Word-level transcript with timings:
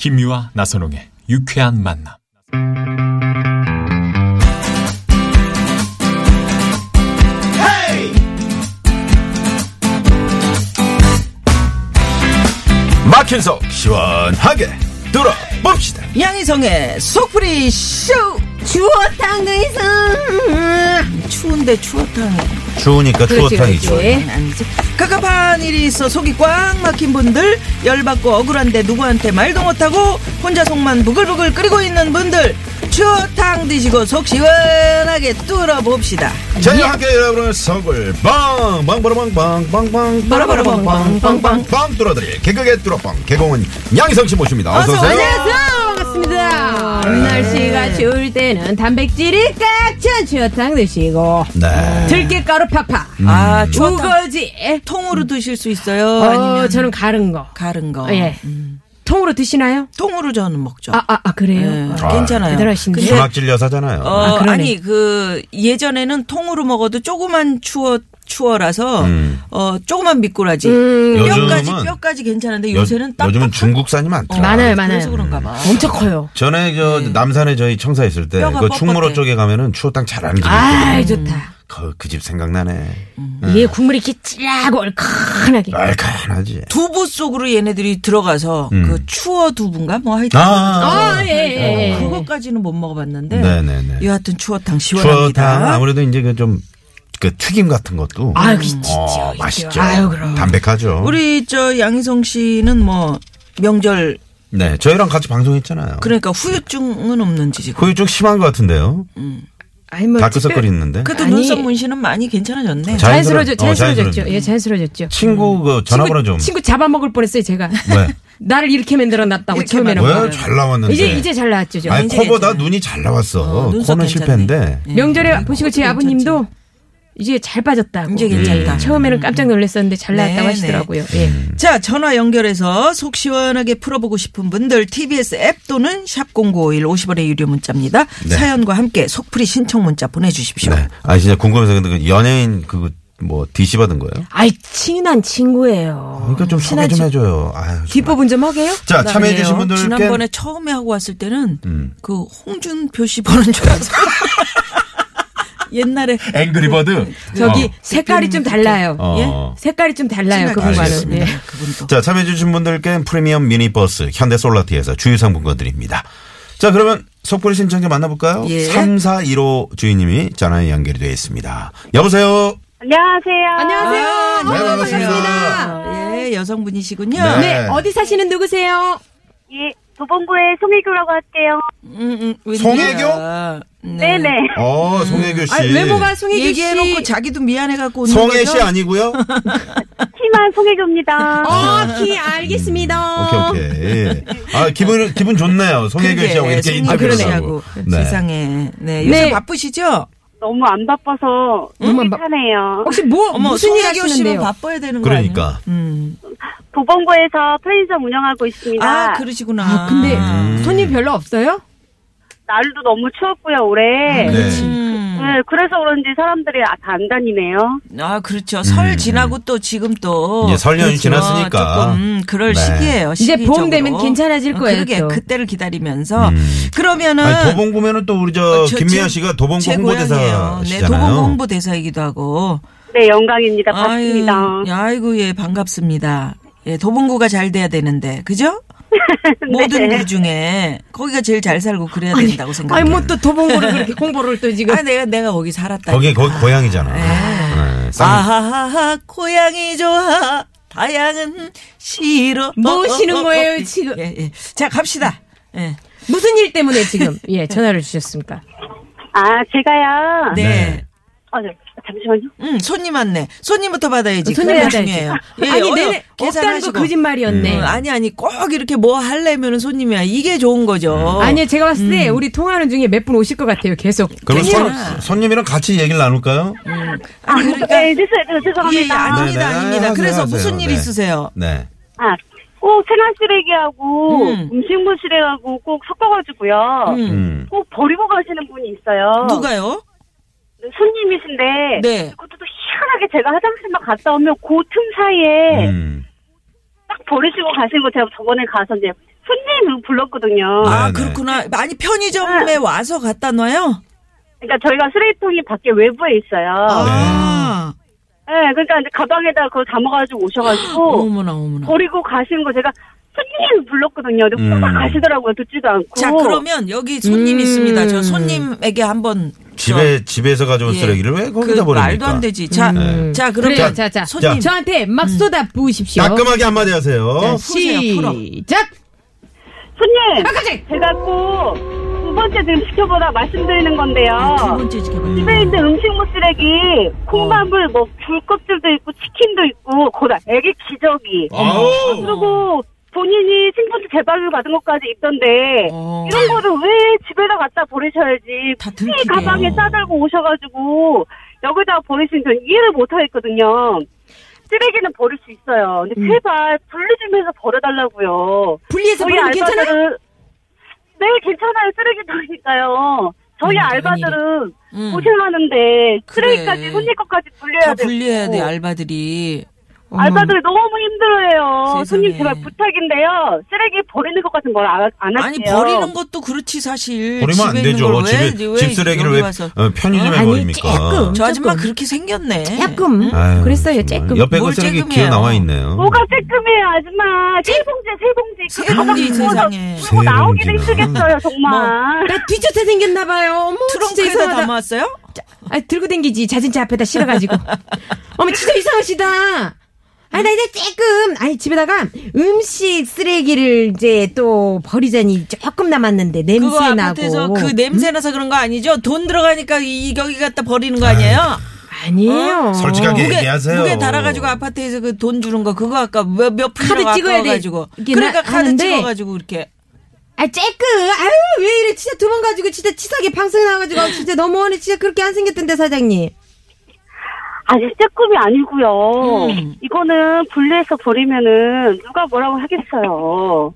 김미화 0.00 0.48
나선홍의 0.54 1.08
유쾌한 1.28 1.82
만남. 1.82 2.14
막힌 13.04 13.42
속 13.42 13.62
시원하게 13.70 14.70
뚫어봅시다. 15.12 16.02
양희성의 16.18 16.98
속풀이 16.98 17.70
쇼 17.70 18.14
추어탕도 18.64 19.52
있어 19.52 19.80
추운데 21.28 21.76
추어탕 21.80 22.36
추우니까 22.78 23.26
추어탕이죠. 23.26 23.94
아니지 23.96 24.64
갑갑한 24.96 25.62
일이 25.62 25.86
있어 25.86 26.08
속이 26.08 26.34
꽉 26.38 26.76
막힌 26.82 27.12
분들 27.12 27.58
열받고 27.84 28.30
억울한데 28.30 28.82
누구한테 28.82 29.30
말도 29.32 29.62
못하고 29.62 30.18
혼자 30.42 30.64
속만 30.64 31.04
부글부글 31.04 31.54
끓이고 31.54 31.80
있는 31.82 32.12
분들 32.12 32.54
추어탕 32.90 33.68
드시고 33.68 34.04
속 34.04 34.26
시원하게 34.26 35.32
뚫어봅시다 35.46 36.32
저희와 36.60 36.92
함께 36.92 37.06
여러분의 37.14 37.54
속을 37.54 38.14
빵빵바라빵빵빵빵 38.22 40.28
빠라바라빵빵빵빵 40.28 41.64
빵 41.66 41.94
뚫어드릴 41.96 42.40
개그의 42.42 42.78
뚫어빵 42.82 43.16
개공은 43.26 43.64
양희성 43.96 44.26
씨 44.26 44.36
모십니다. 44.36 44.76
어서 44.78 44.92
어서 44.92 45.06
오세요. 45.06 45.69
반갑습니다. 46.80 47.32
날씨가 47.32 47.94
추울 47.94 48.32
때는 48.32 48.76
단백질이 48.76 49.52
꽉 49.54 49.80
찬 50.00 50.24
추어탕 50.24 50.74
드시고 50.76 51.44
네. 51.56 52.06
들깨가루 52.08 52.68
팍팍 52.68 53.06
아두 53.26 53.70
추어탕 53.72 53.96
가지. 54.08 54.54
통으로 54.86 55.26
드실 55.26 55.58
수 55.58 55.68
있어요 55.68 56.06
어, 56.06 56.22
아니면 56.22 56.70
저는 56.70 56.90
가른 56.90 57.32
거. 57.32 57.48
가른 57.52 57.92
거 57.92 58.10
예. 58.14 58.34
통으로 59.04 59.34
드시나요? 59.34 59.88
통으로 59.98 60.32
저는 60.32 60.62
먹죠 60.62 60.92
아, 60.94 61.02
아, 61.06 61.18
아 61.22 61.32
그래요? 61.32 61.60
예, 61.70 62.02
아, 62.02 62.08
괜찮아요 62.14 62.52
대단하신데. 62.56 62.98
근데 63.00 63.12
수막질 63.14 63.46
여사잖아요. 63.48 64.00
어, 64.00 64.08
아, 64.24 64.32
그러네. 64.38 64.52
아니 64.52 64.80
그 64.80 65.42
예전에는 65.52 66.24
통으로 66.24 66.64
먹어도 66.64 67.00
조그만 67.00 67.60
추어 67.60 67.98
추어라서 68.30 69.04
음. 69.04 69.40
어 69.50 69.76
조그만 69.84 70.20
미꾸라지 70.20 70.68
음, 70.68 71.16
뼈까지 71.26 71.70
요즘은- 71.70 71.84
뼈까지 71.84 72.22
괜찮은데 72.22 72.72
요- 72.72 72.78
요새는 72.78 73.14
딱 73.16 73.26
요즘은 73.26 73.50
중국산이 73.50 74.08
많더라. 74.08 74.40
많아요, 74.40 74.76
많아요. 74.76 74.98
그래서 74.98 75.10
그런가 75.10 75.40
봐. 75.40 75.58
엄청 75.68 75.90
커요. 75.90 76.28
전에 76.34 76.74
저 76.74 77.00
남산에 77.12 77.56
저희 77.56 77.76
청사 77.76 78.04
있을 78.04 78.28
때 78.28 78.40
뼈가 78.40 78.60
그 78.60 78.68
충무로 78.76 79.08
뻣뻣해. 79.10 79.14
쪽에 79.14 79.34
가면은 79.34 79.72
추어탕 79.72 80.06
잘하는 80.06 80.36
집이 80.36 80.48
아. 80.48 81.04
좋다. 81.04 81.54
그 81.98 82.08
집 82.08 82.20
생각나네. 82.22 82.90
이게 83.48 83.64
국물이 83.66 83.98
이렇게 83.98 84.12
찌하고 84.24 84.80
얼큰하게. 84.80 85.70
알칸하지. 85.72 86.62
두부 86.68 87.06
속으로 87.06 87.48
얘네들이 87.52 88.02
들어가서 88.02 88.70
음. 88.72 88.86
그 88.88 89.06
추어 89.06 89.52
두부인가 89.52 90.00
뭐 90.00 90.16
하여튼 90.18 90.40
아, 90.40 90.44
아, 91.18 91.24
예, 91.24 91.28
예, 91.30 91.92
예. 91.94 91.98
그거까지는 92.02 92.60
못 92.62 92.72
먹어봤는데 92.72 93.36
네네네. 93.36 93.98
여하튼 94.02 94.36
추어탕 94.36 94.78
시원합니다. 94.80 95.42
추어탕 95.42 95.72
아무래도 95.72 96.02
이제 96.02 96.22
그 96.22 96.34
좀 96.34 96.58
그 97.20 97.36
튀김 97.36 97.68
같은 97.68 97.96
것도 97.98 98.32
아유, 98.34 98.58
진짜. 98.60 98.88
어, 98.94 99.34
맛있죠. 99.38 99.80
아유, 99.80 100.08
그럼. 100.08 100.34
담백하죠. 100.34 101.02
우리 101.04 101.44
저 101.44 101.78
양희성 101.78 102.22
씨는 102.24 102.82
뭐 102.82 103.20
명절 103.60 104.16
네, 104.52 104.76
저희랑 104.78 105.08
같이 105.10 105.28
방송했잖아요. 105.28 105.98
그러니까 106.00 106.30
후유증은 106.30 107.20
없는지 107.20 107.62
지금. 107.62 107.78
그게 107.78 107.92
좀 107.94 108.06
심한 108.06 108.38
것 108.38 108.46
같은데요. 108.46 109.04
아니, 109.90 110.06
뭐. 110.06 110.18
다크서클있는데 110.20 111.02
그래도 111.02 111.24
아니. 111.24 111.34
눈썹 111.34 111.60
문신은 111.60 111.98
많이 111.98 112.26
괜찮아졌네. 112.28 112.96
자- 112.96 113.08
자연스러워졌, 113.08 113.58
자연스러워- 113.58 113.70
어, 113.70 113.74
자연스러워졌죠. 113.74 114.30
예, 114.32 114.40
자연스러워졌죠. 114.40 115.08
친구 115.10 115.60
그 115.62 115.82
전화번호 115.84 116.22
좀. 116.22 116.38
친구 116.38 116.62
잡아먹을 116.62 117.12
뻔했어요, 117.12 117.42
제가. 117.42 117.68
왜? 117.94 118.08
나를 118.42 118.70
이렇게 118.70 118.96
만들어 118.96 119.26
놨다고 119.26 119.58
이렇게 119.60 119.66
처음에는. 119.70 120.02
만들어. 120.02 120.24
왜잘 120.24 120.56
나왔는데? 120.56 120.94
이제 120.94 121.12
이제 121.12 121.32
잘 121.34 121.50
나왔죠. 121.50 121.80
저. 121.82 121.90
아니 121.92 122.08
코보다 122.08 122.48
괜찮아요. 122.48 122.54
눈이 122.54 122.80
잘 122.80 123.02
나왔어. 123.02 123.42
어, 123.42 123.64
코는 123.66 123.78
괜찮네. 123.84 124.08
실패인데. 124.08 124.80
예. 124.88 124.92
명절에 124.94 125.44
보시고 125.44 125.68
제 125.68 125.84
아버님도 125.84 126.46
이제 127.20 127.38
잘 127.38 127.62
빠졌다고. 127.62 128.14
이제 128.14 128.28
괜찮다. 128.28 128.74
예, 128.74 128.78
처음에는 128.78 129.20
깜짝 129.20 129.46
놀랐었는데 129.46 129.96
잘 129.96 130.16
나왔다고 130.16 130.40
네, 130.40 130.46
하시더라고요. 130.46 131.02
음. 131.02 131.06
예. 131.14 131.56
자, 131.56 131.78
전화 131.78 132.16
연결해서 132.16 132.94
속 132.94 133.16
시원하게 133.16 133.74
풀어보고 133.74 134.16
싶은 134.16 134.50
분들 134.50 134.86
TBS 134.86 135.36
앱 135.36 135.56
또는 135.68 136.04
샵 136.06 136.28
0951 136.34 136.84
50원의 136.84 137.26
유료 137.26 137.46
문자입니다. 137.46 138.06
네. 138.26 138.36
사연과 138.36 138.74
함께 138.74 139.06
속풀이 139.06 139.44
신청 139.44 139.84
문자 139.84 140.06
보내주십시오. 140.06 140.74
네. 140.74 140.88
아 141.02 141.18
진짜 141.18 141.36
궁금해서 141.36 141.74
근데 141.74 141.88
그 141.90 142.08
연예인 142.08 142.62
그거 142.66 142.90
뭐 143.22 143.46
DC 143.52 143.76
받은 143.76 143.98
거예요? 143.98 144.26
아이 144.30 144.50
친한 144.52 145.22
친구예요. 145.22 146.20
그러니까 146.22 146.46
좀 146.48 146.58
소개 146.58 146.88
좀 146.88 147.06
해줘요. 147.06 147.52
아유. 147.54 147.78
뒷부분 147.86 148.28
좀 148.28 148.42
하게요? 148.44 148.74
자 148.86 149.04
참여해주신 149.04 149.58
분들께 149.58 149.82
지난번에 149.82 150.28
처음에 150.28 150.72
하고 150.72 150.90
왔을 150.90 151.18
때는 151.18 151.58
음. 151.66 151.92
그 152.00 152.22
홍준표 152.22 153.06
씨 153.06 153.20
보는 153.20 153.52
줄 153.52 153.68
알았어. 153.68 153.92
옛날에 155.72 156.18
앵그리버드. 156.34 157.12
저기 157.36 157.64
어. 157.64 157.70
색깔이 157.82 158.30
좀 158.30 158.42
달라요. 158.42 158.96
어. 158.98 159.16
예? 159.18 159.60
색깔이 159.60 159.94
좀 159.94 160.08
달라요. 160.08 160.52
그분과는. 160.52 161.12
예. 161.12 161.26
그분도. 161.46 161.86
자, 161.86 162.00
참여해주신 162.00 162.52
분들께 162.52 163.02
프리미엄 163.04 163.48
미니버스 163.48 164.10
현대 164.12 164.36
솔라티에서 164.36 164.94
주유상품권 164.96 165.56
드립니다. 165.56 166.02
자, 166.58 166.70
그러면 166.72 167.06
속보리 167.22 167.54
신청자 167.54 167.88
만나볼까요? 167.88 168.46
예. 168.48 168.64
3415 168.64 169.70
주인님이 169.76 170.30
전화에 170.34 170.70
연결이 170.70 170.98
되어 170.98 171.10
있습니다. 171.10 171.72
여보세요? 171.94 172.56
안녕하세요. 172.80 173.46
안녕하세요. 173.58 174.02
네, 174.52 174.66
반갑습니다. 174.66 175.10
아, 175.12 176.12
예, 176.16 176.34
여성분이시군요. 176.34 177.22
네. 177.22 177.40
네, 177.40 177.66
어디 177.68 177.92
사시는 177.92 178.28
누구세요? 178.30 178.98
예, 179.52 179.72
도봉구의 179.98 180.56
송혜교라고 180.60 181.10
할게요. 181.10 181.60
음, 181.84 182.34
음. 182.46 182.56
송혜교? 182.56 183.60
네. 183.82 184.18
네네. 184.18 184.28
어, 184.58 185.00
송혜교 185.06 185.46
씨. 185.46 185.54
아, 185.54 185.62
외모가 185.62 186.14
송혜교 186.14 186.38
씨. 186.40 186.46
얘기해놓고 186.48 187.02
자기도 187.02 187.40
미안해갖고 187.40 188.06
송혜 188.06 188.40
거죠? 188.44 188.50
씨 188.52 188.60
아니고요? 188.60 189.12
키만 190.20 190.52
송혜교입니다. 190.54 191.42
어, 191.42 192.04
키 192.04 192.16
알겠습니다. 192.18 193.50
오케이, 193.50 193.64
오케이. 193.70 194.22
아, 194.54 194.68
기분, 194.70 195.12
기분 195.14 195.36
좋네요. 195.36 195.88
송혜교 195.88 196.14
그러게, 196.16 196.28
씨하고 196.32 196.48
이렇게 196.50 196.62
송혜교 196.62 196.84
인터뷰를 196.92 197.32
하고. 197.34 197.62
네. 197.86 197.96
세상에. 198.04 198.70
네, 198.78 199.06
요새 199.08 199.24
네. 199.24 199.30
바쁘시죠? 199.30 200.06
너무 200.40 200.64
안 200.66 200.86
바빠서 200.86 201.68
너무 201.78 202.00
안 202.02 202.10
바- 202.10 202.16
괜찮아요. 202.18 202.82
혹시 202.84 203.02
뭐 203.02 203.30
어머, 203.32 203.50
무슨 203.50 203.70
일 203.76 203.82
송혜교 203.82 203.94
씨는 203.94 204.10
하시는데요? 204.10 204.40
바빠야 204.42 204.78
되는 204.78 205.02
거 205.02 205.10
아니에요? 205.10 205.32
그러니까. 205.32 205.58
음. 205.68 206.18
도봉구에서 206.74 207.58
편의점 207.64 208.04
운영하고 208.04 208.46
있습니다. 208.46 208.86
아, 208.86 209.12
그러시구나. 209.14 209.62
아, 209.64 209.86
근데 209.88 210.16
음. 210.16 210.60
손님 210.64 210.90
별로 210.92 211.12
없어요? 211.12 211.60
날도 212.50 212.82
너무 212.82 213.08
추웠고요, 213.18 213.68
올해. 213.68 214.26
네. 214.26 214.62
음. 214.62 214.86
네, 215.20 215.42
그래서 215.46 215.78
그런지 215.78 216.08
사람들이 216.16 216.58
다 216.82 216.90
안 216.92 217.06
다니네요. 217.08 217.80
아, 218.00 218.18
그렇죠. 218.20 218.62
설 218.64 218.96
지나고 218.96 219.38
또 219.40 219.58
지금 219.60 219.94
또. 219.94 220.44
음. 220.44 220.48
이제 220.48 220.56
설 220.56 220.74
연휴 220.78 220.86
그렇죠. 220.88 221.02
지났으니까. 221.02 221.74
조금, 221.74 221.92
음, 221.94 222.22
그럴 222.26 222.54
네. 222.54 222.60
시기예요 222.60 223.12
이제 223.12 223.36
봄 223.36 223.44
시기적으로. 223.44 223.70
되면 223.70 223.98
괜찮아질 223.98 224.56
어, 224.56 224.58
거예요, 224.58 224.76
그러게, 224.78 224.98
또. 225.00 225.08
그때를 225.08 225.46
기다리면서. 225.46 226.28
음. 226.30 226.46
그러면은. 226.74 227.24
아니, 227.24 227.50
도봉구면은 227.52 228.06
또 228.06 228.20
우리 228.20 228.32
저, 228.32 228.62
어, 228.62 228.66
저- 228.66 228.76
김미아 228.78 229.04
제- 229.04 229.08
씨가 229.10 229.34
도봉구 229.34 229.62
제 229.62 229.76
고향이에요. 229.76 230.08
네, 230.08 230.32
홍보대사시잖아요. 230.32 231.00
도봉구 231.00 231.20
홍보대사이기도 231.28 232.00
하고. 232.00 232.60
네, 232.94 233.06
영광입니다. 233.08 233.70
반갑습니다. 233.72 234.32
아유, 234.34 234.64
아이고, 234.68 235.16
예, 235.18 235.32
반갑습니다. 235.32 236.34
예, 236.66 236.76
도봉구가 236.76 237.28
잘 237.28 237.52
돼야 237.52 237.68
되는데, 237.68 238.22
그죠? 238.24 238.60
모든 239.50 239.88
구 239.98 240.04
중에 240.06 240.78
거기가 240.92 241.20
제일 241.20 241.40
잘 241.40 241.60
살고 241.60 241.86
그래야 241.86 242.14
된다고 242.14 242.52
생각해요. 242.52 242.82
아니, 242.82 242.90
뭐 242.90 243.00
또 243.06 243.16
도봉구를 243.16 243.72
그렇게 243.72 243.92
홍보를 243.98 244.40
또 244.40 244.52
지금. 244.52 244.76
아, 244.76 244.82
내가 244.82 245.04
내가 245.04 245.32
거기 245.32 245.52
살았다. 245.52 245.92
거기, 245.92 246.12
거기 246.14 246.32
고향이잖아. 246.40 246.92
네, 246.94 247.92
쌍- 247.92 248.08
아하하하 248.08 248.98
고향이 249.06 249.76
좋아 249.76 250.44
다양은 250.68 251.50
싫어 251.78 252.52
뭐 252.56 252.82
하시는 252.84 253.22
거예요, 253.22 253.64
지금? 253.64 253.98
예, 253.98 254.14
예. 254.18 254.30
자 254.54 254.68
갑시다 254.68 255.20
예. 255.56 255.74
무슨 256.08 256.36
일 256.38 256.52
때문에 256.52 256.82
지금, 256.84 257.18
예, 257.28 257.46
전화를 257.46 257.82
주셨습니까? 257.82 258.40
아, 259.12 259.22
제가요. 259.52 260.32
네. 260.36 260.42
네. 260.44 260.84
어, 261.32 261.40
네. 261.40 261.56
잠시만요. 261.86 262.22
응, 262.42 262.58
손님 262.58 262.94
왔네. 262.94 263.28
손님부터 263.42 263.88
받아야지. 263.88 264.34
손님 264.34 264.54
받아야지. 264.56 264.76
중요해요. 264.86 265.14
예, 265.42 265.48
아니 265.50 265.60
어여- 265.62 265.74
내내 265.74 265.86
없다는 265.88 266.02
거 266.16 266.24
계산하시고. 266.26 266.72
거짓말이었네. 266.78 267.56
응, 267.58 267.64
아니 267.64 267.90
아니 267.90 268.14
꼭 268.14 268.30
이렇게 268.52 268.76
뭐 268.76 268.98
하려면 268.98 269.58
손님이야. 269.58 270.02
이게 270.02 270.38
좋은 270.38 270.66
거죠. 270.66 271.18
아니요, 271.20 271.46
제가 271.46 271.66
봤을 271.66 271.90
때 271.90 272.08
우리 272.08 272.30
통화하는 272.32 272.68
중에 272.70 272.86
몇 272.88 273.04
분 273.04 273.16
오실 273.16 273.36
것 273.36 273.46
같아요, 273.46 273.74
계속. 273.76 274.10
그럼 274.24 274.42
손. 274.42 274.72
손님이랑 275.00 275.44
같이 275.44 275.78
얘기를 275.80 275.96
나눌까요? 275.98 276.54
아, 277.26 277.34
그러니까- 277.34 277.66
네, 277.66 277.94
됐어요. 277.94 278.08
네, 278.28 278.32
예, 278.32 278.36
예, 278.36 278.40
죄송합니다. 278.44 278.94
아닙니다, 279.00 279.24
네, 279.24 279.32
네, 279.38 279.44
아닙니다. 279.44 279.82
하세요, 279.84 279.94
그래서 279.94 280.22
하세요. 280.22 280.36
무슨 280.36 280.60
일 280.60 280.68
네. 280.68 280.74
있으세요? 280.74 281.30
네. 281.34 281.66
아, 281.96 282.16
꼭 282.60 282.84
생활 282.86 283.12
쓰레기하고 283.18 284.24
음. 284.24 284.50
음 284.52 284.62
식물 284.68 284.96
쓰레기하고 285.00 285.58
꼭 285.60 285.82
섞어가지고요. 285.88 286.84
음. 286.90 286.98
음. 287.10 287.46
꼭 287.50 287.66
버리고 287.70 288.06
가시는 288.06 288.46
분이 288.48 288.68
있어요. 288.78 289.26
누가요? 289.28 289.82
네, 290.62 290.68
손님이신데 290.76 291.80
네. 291.82 292.10
그것도 292.10 292.36
또 292.38 292.44
희한하게 292.44 293.08
제가 293.12 293.32
화장실만 293.32 293.82
갔다 293.82 294.12
오면 294.12 294.34
그 294.42 294.54
틈 294.70 294.82
사이에 294.96 295.68
음. 295.70 296.04
딱 296.88 296.98
버리시고 297.06 297.52
가신 297.52 297.80
거 297.82 297.90
제가 297.90 298.06
저번에 298.16 298.44
가서 298.46 298.76
이제 298.76 298.92
손님 299.26 299.80
불렀거든요. 299.82 300.64
아, 300.66 300.86
네, 300.86 300.92
네. 300.92 301.00
그렇구나. 301.04 301.44
아니, 301.52 301.74
편의점에 301.76 302.56
와서 302.56 302.98
갖다 302.98 303.30
놔요? 303.30 303.80
그러니까 304.40 304.68
저희가 304.68 304.90
쓰레기통이 304.92 305.42
밖에 305.42 305.70
외부에 305.70 306.14
있어요. 306.16 306.66
아. 306.68 307.72
네, 308.26 308.34
그러니까 308.52 308.80
이제 308.80 308.88
가방에다 308.92 309.44
그걸 309.48 309.64
담아가지고 309.66 310.24
오셔가지고 310.24 310.82
어머나, 311.02 311.32
어머나. 311.32 311.66
버리고 311.66 312.02
가신 312.02 312.42
거 312.44 312.52
제가 312.52 312.70
손님 313.14 313.64
불렀거든요. 313.66 314.28
근데 314.30 314.42
음. 314.42 314.52
후딱 314.56 314.74
가시더라고요. 314.74 315.34
듣지도 315.36 315.68
않고. 315.68 315.94
자, 315.96 316.10
그러면 316.12 316.68
여기 316.70 317.00
손님 317.00 317.36
음. 317.36 317.40
있습니다. 317.40 317.88
저 317.88 318.02
손님에게 318.02 318.82
한번. 318.82 319.32
집에, 319.56 320.02
집에서 320.04 320.46
가져온 320.46 320.74
예. 320.74 320.78
쓰레기를 320.78 321.12
왜그 321.12 321.32
거기다 321.32 321.64
버립니까? 321.66 321.74
말도 321.74 322.06
안 322.06 322.20
되지. 322.20 322.48
자, 322.48 322.72
네. 322.72 323.12
자, 323.12 323.30
그럼 323.30 323.52
그래요, 323.52 323.72
자, 323.74 323.90
자. 323.90 324.06
손님. 324.06 324.40
저한테 324.40 324.86
막 324.86 325.06
쏟아 325.08 325.46
부으십시오. 325.52 326.02
따끔하게 326.02 326.44
한마디 326.44 326.70
하세요. 326.72 327.18
네. 327.20 327.32
푸세요, 327.32 327.96
풀어. 327.96 328.12
시작! 328.14 328.70
손님, 329.76 330.26
아, 330.26 330.32
깜짝! 330.32 330.68
제가 330.68 330.92
꼭 331.04 331.90
두 332.10 332.14
번째 332.16 332.40
지금 332.40 332.56
지켜보다 332.70 333.12
말씀드리는 333.12 333.76
건데요. 333.76 334.12
아, 334.12 334.36
두 334.36 334.46
번째 334.46 334.82
지켜봐. 334.82 335.14
집에 335.14 335.42
있는 335.42 335.58
음식물 335.64 336.08
쓰레기, 336.12 336.44
콩나물, 337.06 337.68
뭐, 337.68 337.86
굴 338.04 338.20
껍질도 338.26 338.68
있고, 338.68 338.90
치킨도 338.94 339.44
있고, 339.44 339.90
거다 339.92 340.16
애기 340.26 340.52
기저귀. 340.68 341.28
아우. 341.32 341.70
그리고 342.04 342.62
본인이 343.10 343.50
신분증 343.54 343.88
재발급 343.90 344.30
받은 344.30 344.52
것까지 344.52 344.86
있던데, 344.96 345.68
어. 345.72 346.06
이런 346.08 346.28
거를 346.28 346.50
왜 346.62 346.96
집에다 347.08 347.36
갖다 347.38 347.64
버리셔야지. 347.64 348.54
다 348.58 348.70
굳이. 348.76 348.90
가방에 349.08 349.50
싸들고 349.50 349.98
오셔가지고, 350.00 351.04
여기다 351.42 351.80
버리시는 351.80 352.22
전 352.22 352.38
이해를 352.44 352.70
못 352.70 352.90
하겠거든요. 352.92 353.80
쓰레기는 354.48 354.92
버릴 354.96 355.18
수 355.24 355.30
있어요. 355.32 355.84
근데 355.88 356.00
음. 356.00 356.08
제발 356.12 356.58
분리 356.70 356.86
좀 357.02 357.18
해서 357.20 357.30
버려달라고요. 357.36 358.58
분리해서 358.68 359.04
저희 359.04 359.16
버리면? 359.16 359.26
알바들은 359.26 359.96
네 360.98 361.06
괜찮아요 361.22 361.70
쓰레기통이니까요. 361.76 363.12
저희 363.40 363.56
음, 363.56 363.60
알바들은 363.60 364.52
음. 364.74 364.92
고생하는데. 364.92 366.00
쓰레기까지 366.08 366.70
손님 366.70 366.94
것까지 366.94 367.30
분리해야 367.38 367.66
다 367.66 367.74
되고 367.74 367.88
분리해야 367.88 368.28
돼, 368.30 368.40
알바들이. 368.40 369.44
알바들이 369.92 370.38
너무 370.42 370.58
힘들어해요. 370.78 371.64
세상에. 371.66 371.84
손님 371.84 372.12
제발 372.16 372.34
부탁인데요. 372.34 373.42
쓰레기 373.50 373.82
버리는 373.92 374.22
것 374.22 374.30
같은 374.32 374.52
걸안 374.52 374.80
할게요. 374.82 375.18
아니, 375.18 375.38
버리는 375.44 375.92
것도 375.94 376.20
그렇지, 376.20 376.60
사실. 376.60 377.20
버리면 377.20 377.46
안 377.48 377.56
집에 377.56 377.60
있는 377.70 377.72
되죠. 377.72 377.92
걸 377.92 378.04
왜, 378.04 378.30
집에, 378.30 378.44
왜 378.46 378.56
집 378.56 378.74
쓰레기를 378.74 379.06
여기 379.10 379.16
왜 379.16 379.22
와서. 379.22 379.50
어, 379.56 379.70
편의점에 379.74 380.16
아니, 380.16 380.26
버립니까? 380.30 380.72
조금. 380.76 381.14
저 381.14 381.24
아줌마 381.24 381.50
조금. 381.52 381.62
그렇게 381.62 381.84
생겼네. 381.86 382.44
조금. 382.44 383.10
아유, 383.14 383.42
그랬어요, 383.42 383.82
정말. 383.82 383.98
조금. 384.00 384.16
옆에 384.18 384.38
거 384.38 384.44
뭘 384.44 384.54
쓰레기 384.54 384.82
쬐끔해요. 384.82 384.88
기어 384.90 385.08
나와 385.08 385.32
있네요. 385.34 385.74
뭐가 385.74 385.98
쬐끔해요 386.00 386.78
아줌마. 386.78 387.04
세 387.44 387.52
봉지 387.64 387.88
세 387.98 388.06
봉지. 388.14 388.42
그세 388.48 388.64
가방 388.66 388.86
봉지 388.86 389.10
구워서 389.10 389.34
세상에. 389.50 389.76
들고 389.76 389.96
세 390.02 390.02
나오기도 390.04 390.52
봉지나. 390.52 390.72
힘들겠어요 390.84 391.18
정말. 391.20 392.06
나 392.06 392.26
뒤쫓아 392.26 392.64
생겼나봐요. 392.64 393.32
어머, 393.34 393.56
진짜 393.70 393.86
트렁크에다 393.94 394.10
이상하다. 394.22 394.40
담았어요? 394.42 394.96
아, 395.50 395.58
들고 395.66 395.88
댕기지. 395.88 396.26
자전차 396.28 396.62
앞에다 396.62 396.84
실어가지고. 396.84 397.34
어머, 398.18 398.30
진짜 398.32 398.54
이상하시다. 398.54 399.54
아니, 400.12 400.24
나 400.24 400.30
이제 400.30 400.50
조금, 400.52 401.14
아니, 401.18 401.38
집에다가 401.38 401.86
음식 402.16 402.84
쓰레기를 402.86 403.72
이제 403.76 404.10
또 404.16 404.60
버리자니 404.64 405.26
조금 405.28 405.70
남았는데, 405.70 406.22
그거 406.24 406.32
냄새 406.60 406.74
나고. 406.74 406.80
아파트에서 406.82 407.28
그 407.28 407.54
냄새 407.54 407.90
나서 407.92 408.10
그런 408.10 408.28
거 408.28 408.34
아니죠? 408.34 408.78
돈 408.78 409.06
들어가니까 409.06 409.60
이 409.60 409.94
여기 409.96 410.18
갖다 410.18 410.42
버리는 410.42 410.78
거 410.80 410.86
아니에요? 410.86 411.38
아니에요. 411.86 412.52
솔직하게 412.54 413.02
무게 413.04 413.16
얘기하세요. 413.18 413.58
무게 413.60 413.78
달아가지고 413.78 414.26
아파트에서 414.26 414.80
그 414.80 414.96
돈 414.98 415.22
주는 415.22 415.42
거 415.44 415.54
그거 415.54 415.76
아까 415.78 416.02
몇 416.04 416.34
몇 416.34 416.52
카드 416.54 416.74
풀려 416.74 416.92
찍어야 416.94 417.14
돼. 417.14 417.20
아까워가지고 417.20 417.68
이게 417.78 417.94
그러니까 417.94 418.20
나- 418.20 418.26
카드 418.26 418.36
하는데 418.36 418.64
찍어가지고 418.68 419.16
이렇게 419.16 419.48
아, 420.16 420.26
쬐끔. 420.26 420.64
아유, 420.76 421.10
왜 421.38 421.60
이래. 421.60 421.74
진짜 421.74 421.96
두 421.96 422.06
번 422.10 422.20
가지고 422.20 422.50
진짜 422.50 422.70
치사하게 422.72 423.10
방송에 423.12 423.42
나와가지고 423.44 423.80
아, 423.80 423.90
진짜 423.90 424.14
너무하네. 424.14 424.58
진짜 424.60 424.76
그렇게 424.78 425.02
안 425.02 425.14
생겼던데, 425.14 425.56
사장님. 425.56 426.10
아니 427.52 427.64
쬐끔이 427.74 428.16
아니고요. 428.16 429.26
음. 429.30 429.54
이거는 429.60 430.24
분리해서 430.32 430.76
버리면은 430.76 431.78
누가 431.84 432.06
뭐라고 432.06 432.38
하겠어요. 432.38 433.52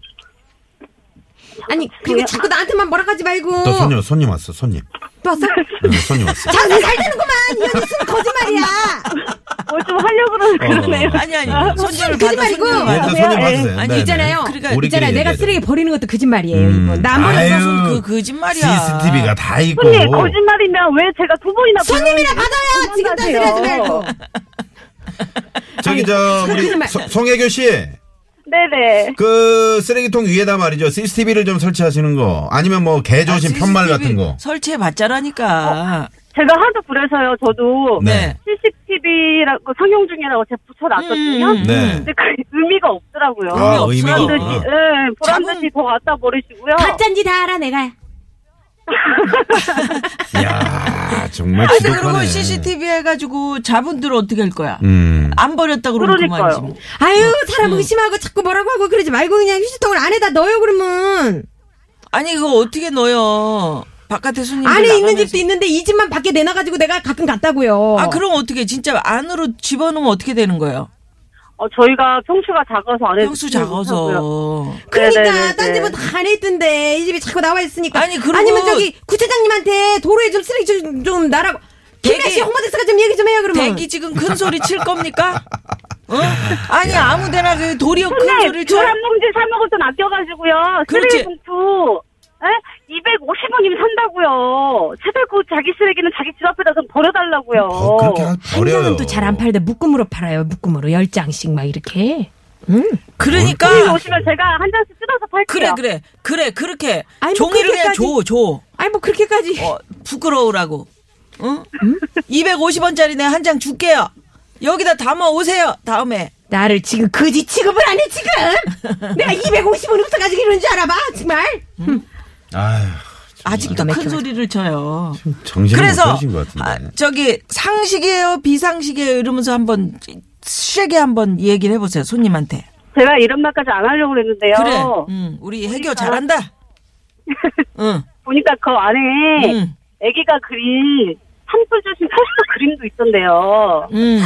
아니, 1.70 1.88
그리고 2.02 2.24
자꾸 2.26 2.48
나한테만 2.48 2.88
뭐라 2.88 3.04
하지 3.06 3.22
말고. 3.22 3.50
또 3.64 3.72
손님, 3.74 4.00
손님 4.00 4.28
왔어, 4.30 4.52
손님. 4.52 4.80
또 5.22 5.30
왔어? 5.30 5.46
네, 5.82 5.96
손님 5.98 6.26
왔어. 6.26 6.50
장사 6.50 6.80
잘 6.80 6.96
되는구만. 6.96 7.28
이거 7.56 7.78
무슨 7.78 7.98
거짓말이야. 7.98 8.62
하려고 10.04 10.32
그러는 10.32 10.58
그러네요. 10.58 11.10
아니 11.14 11.36
아니 11.36 11.46
받아 11.46 11.64
말고. 11.66 11.82
손님을 11.82 12.18
네, 12.18 12.26
손님 12.26 12.40
예. 12.40 13.00
받으세요. 13.00 13.26
아니, 13.78 13.88
네, 13.88 13.94
네. 13.94 13.98
있잖아요. 14.00 14.44
그러니까 14.46 14.70
있잖아요. 14.84 15.10
내가 15.12 15.30
얘기하죠. 15.30 15.38
쓰레기 15.38 15.60
버리는 15.60 15.90
것도 15.92 16.06
거짓말이에요. 16.06 16.68
음. 16.68 16.84
이거. 16.84 16.96
나 17.02 17.20
버리 17.20 17.36
아유, 17.36 18.02
그 18.02 18.14
거짓말이야. 18.16 18.78
CCTV가 18.78 19.34
다 19.34 19.60
있고. 19.60 19.82
손님 19.82 20.10
거짓말이면 20.10 20.96
왜 20.96 21.02
제가 21.16 21.34
두 21.42 21.52
번이나 21.54 21.82
손님이라 21.82 22.30
불러요? 22.30 22.44
받아요. 22.44 22.94
지금 22.96 23.16
딴소리 23.16 23.36
하지 23.36 23.60
말고. 23.60 24.04
저기, 25.82 26.04
저, 26.04 26.46
우리 26.50 26.70
송혜교 27.08 27.48
씨. 27.48 27.62
네네. 28.46 29.14
그 29.16 29.80
쓰레기통 29.82 30.26
위에다 30.26 30.56
말이죠. 30.58 30.90
CCTV를 30.90 31.44
좀 31.44 31.58
설치하시는 31.58 32.14
거. 32.14 32.48
아니면 32.50 32.84
뭐 32.84 33.02
개조심 33.02 33.52
아, 33.54 33.58
편말 33.58 33.88
같은 33.88 34.16
거. 34.16 34.36
설치해 34.38 34.76
봤자라니까. 34.76 36.08
제가 36.36 36.52
하도 36.52 36.82
그래서요. 36.88 37.36
저도 37.44 38.00
네. 38.02 38.36
CCTV라고 38.44 39.72
상용 39.78 40.06
중이라고 40.08 40.44
제가 40.46 40.58
붙여놨거든요. 40.66 41.46
음, 41.46 41.62
네. 41.64 41.92
근데 41.96 42.12
그 42.12 42.22
의미가 42.52 42.88
없더라고요. 42.90 43.50
아, 43.52 43.84
의미 43.88 44.10
의미가. 44.10 44.16
보란 44.16 44.26
듯이, 44.26 44.44
없구나. 44.56 44.64
예, 44.66 45.10
보란. 45.18 45.42
듯이 45.60 45.70
더 45.72 45.82
갖다 45.84 46.16
버리시고요. 46.16 46.74
가짠지 46.76 47.22
다 47.24 47.44
알아 47.44 47.58
내가. 47.58 47.90
이야, 50.40 51.28
정말 51.30 51.66
아니 51.68 51.78
지독하네. 51.78 52.02
그리고 52.02 52.24
CCTV 52.26 52.86
해가지고 52.86 53.62
자분들 53.62 54.12
어떻게 54.12 54.42
할 54.42 54.50
거야? 54.50 54.78
음. 54.82 55.30
안 55.36 55.56
버렸다 55.56 55.90
그러면 55.92 56.16
그러니까요. 56.16 56.38
그만이지. 56.42 56.60
뭐. 56.60 56.74
아유 56.98 57.32
사람 57.48 57.72
의심하고 57.72 58.18
자꾸 58.18 58.42
뭐라고 58.42 58.70
하고 58.70 58.88
그러지 58.88 59.10
말고 59.10 59.36
그냥 59.36 59.58
휴지통을 59.60 59.96
안에다 59.96 60.30
넣어요 60.30 60.60
그러면. 60.60 61.44
아니 62.10 62.34
그거 62.34 62.58
어떻게 62.58 62.90
넣어요? 62.90 63.84
바깥에 64.14 64.42
손님들 64.44 64.70
안에 64.70 64.82
있는 64.86 65.00
나가면서. 65.00 65.24
집도 65.24 65.38
있는데 65.38 65.66
이 65.66 65.82
집만 65.84 66.08
밖에 66.10 66.30
내놔가지고 66.30 66.76
내가 66.76 67.00
가끔 67.02 67.26
갔다고요. 67.26 67.96
아 67.98 68.08
그럼 68.08 68.32
어떻게 68.34 68.64
진짜 68.64 69.00
안으로 69.04 69.56
집어넣으면 69.60 70.08
어떻게 70.10 70.34
되는 70.34 70.58
거예요? 70.58 70.88
어, 71.56 71.68
저희가 71.68 72.20
평수가 72.26 72.64
작아서 72.68 73.04
안에 73.06 73.24
평수. 73.24 73.48
작아서. 73.50 74.74
그러니까 74.90 75.22
네네네네. 75.22 75.56
딴 75.56 75.74
집은 75.74 75.92
다 75.92 76.18
안에 76.18 76.32
있던데 76.34 76.98
이 76.98 77.04
집이 77.06 77.20
자꾸 77.20 77.40
나와 77.40 77.60
있으니까. 77.60 78.00
아니, 78.02 78.16
그리고- 78.18 78.36
아니면 78.36 78.64
저기 78.66 78.92
구체장님한테 79.06 80.00
도로에 80.00 80.30
좀 80.30 80.42
쓰레기 80.42 80.66
좀, 80.66 81.04
좀 81.04 81.28
나라고. 81.30 81.58
김혜 82.02 82.18
씨 82.28 82.36
대기- 82.36 82.40
홍보대사가 82.42 82.84
좀 82.84 83.00
얘기 83.00 83.16
좀 83.16 83.28
해요 83.28 83.40
그러면. 83.42 83.64
대기 83.76 83.88
지금 83.88 84.12
큰 84.14 84.34
소리 84.36 84.58
칠 84.60 84.78
겁니까? 84.78 85.42
어? 86.08 86.16
아니 86.68 86.92
아무데나 86.94 87.56
그 87.56 87.78
도리어 87.78 88.10
큰 88.10 88.18
소리를 88.26 88.66
쳐. 88.66 88.76
귤한 88.76 88.94
봉지 89.00 89.26
사 89.32 89.40
먹을 89.50 89.70
돈 89.70 89.82
아껴가지고요. 89.82 90.84
그렇지. 90.88 91.08
쓰레기 91.10 91.24
봉투. 91.24 92.00
에? 92.44 92.46
250원이면 92.90 93.76
산다고요. 93.78 94.94
제발 95.04 95.24
그 95.30 95.42
자기 95.48 95.72
쓰레기는 95.78 96.10
자기 96.16 96.30
집 96.36 96.44
앞에다 96.46 96.74
좀 96.74 96.86
버려달라고요. 96.88 97.62
어, 97.62 97.96
그렇게 97.96 98.22
하- 98.22 98.28
한 98.28 98.38
버려요. 98.56 98.82
장은 98.82 98.96
또 98.96 99.06
잘 99.06 99.24
안 99.24 99.36
팔대 99.36 99.58
묶음으로 99.60 100.04
팔아요 100.06 100.44
묶음으로 100.44 100.92
열 100.92 101.10
장씩 101.10 101.52
막 101.52 101.64
이렇게. 101.64 102.30
그러니까 103.16 103.68
손님 103.68 103.92
오시면 103.92 104.24
제가 104.24 104.42
한 104.58 104.70
잔씩 104.72 104.96
뜯어서 104.98 105.26
그래 105.46 105.66
팔게요. 105.68 105.74
그래 105.74 106.00
그래 106.22 106.50
그렇게 106.50 107.04
아니, 107.20 107.34
뭐 107.38 107.48
종이를 107.50 107.70
그냥 107.70 107.92
줘 107.94 108.22
줘. 108.24 108.60
아니 108.76 108.90
뭐 108.90 109.00
그렇게까지. 109.00 109.60
어, 109.62 109.78
부끄러우라고. 110.04 110.86
응? 111.42 111.62
250원짜리 112.30 113.16
내 113.16 113.24
한 113.24 113.42
장 113.42 113.58
줄게요. 113.58 114.08
여기다 114.62 114.94
담아 114.94 115.28
오세요. 115.30 115.74
다음에. 115.84 116.30
나를 116.48 116.80
지금 116.82 117.08
거지 117.10 117.44
취급을 117.44 117.82
안 117.88 117.98
해 117.98 118.08
지금. 118.08 118.30
내가 119.16 119.32
250원 119.32 120.00
없어가지고 120.00 120.40
이러는 120.42 120.60
줄 120.60 120.70
알아봐 120.72 120.94
정말. 121.16 121.44
아휴, 122.54 122.86
아직도 123.44 123.84
큰. 123.84 124.08
소리를 124.08 124.48
쳐요. 124.48 125.12
정신을 125.44 125.82
못 125.82 125.82
그래서 125.82 126.04
것 126.16 126.46
같은데. 126.46 126.86
아, 126.86 126.90
저기 126.94 127.38
상식이에요, 127.48 128.40
비상식이에요 128.42 129.18
이러면서 129.18 129.52
한번 129.52 129.98
세게 130.42 130.96
한번 130.96 131.38
얘기를 131.40 131.74
해보세요 131.74 132.04
손님한테. 132.04 132.64
제가 132.98 133.18
이런 133.18 133.40
말까지 133.42 133.70
안 133.70 133.84
하려고 133.84 134.14
그랬는데요. 134.14 134.54
그래, 134.56 135.14
응, 135.14 135.38
우리 135.40 135.66
해교 135.68 135.94
잘한다. 135.94 136.34
응, 137.80 138.02
보니까 138.24 138.54
그 138.60 138.70
안에 138.70 138.98
응, 139.52 139.74
아기가 140.02 140.38
그린 140.46 141.14
산불 141.50 141.82
조심 141.82 142.08
포스터 142.08 142.52
그림도 142.54 142.86
있던데요. 142.86 143.88
응. 143.92 144.18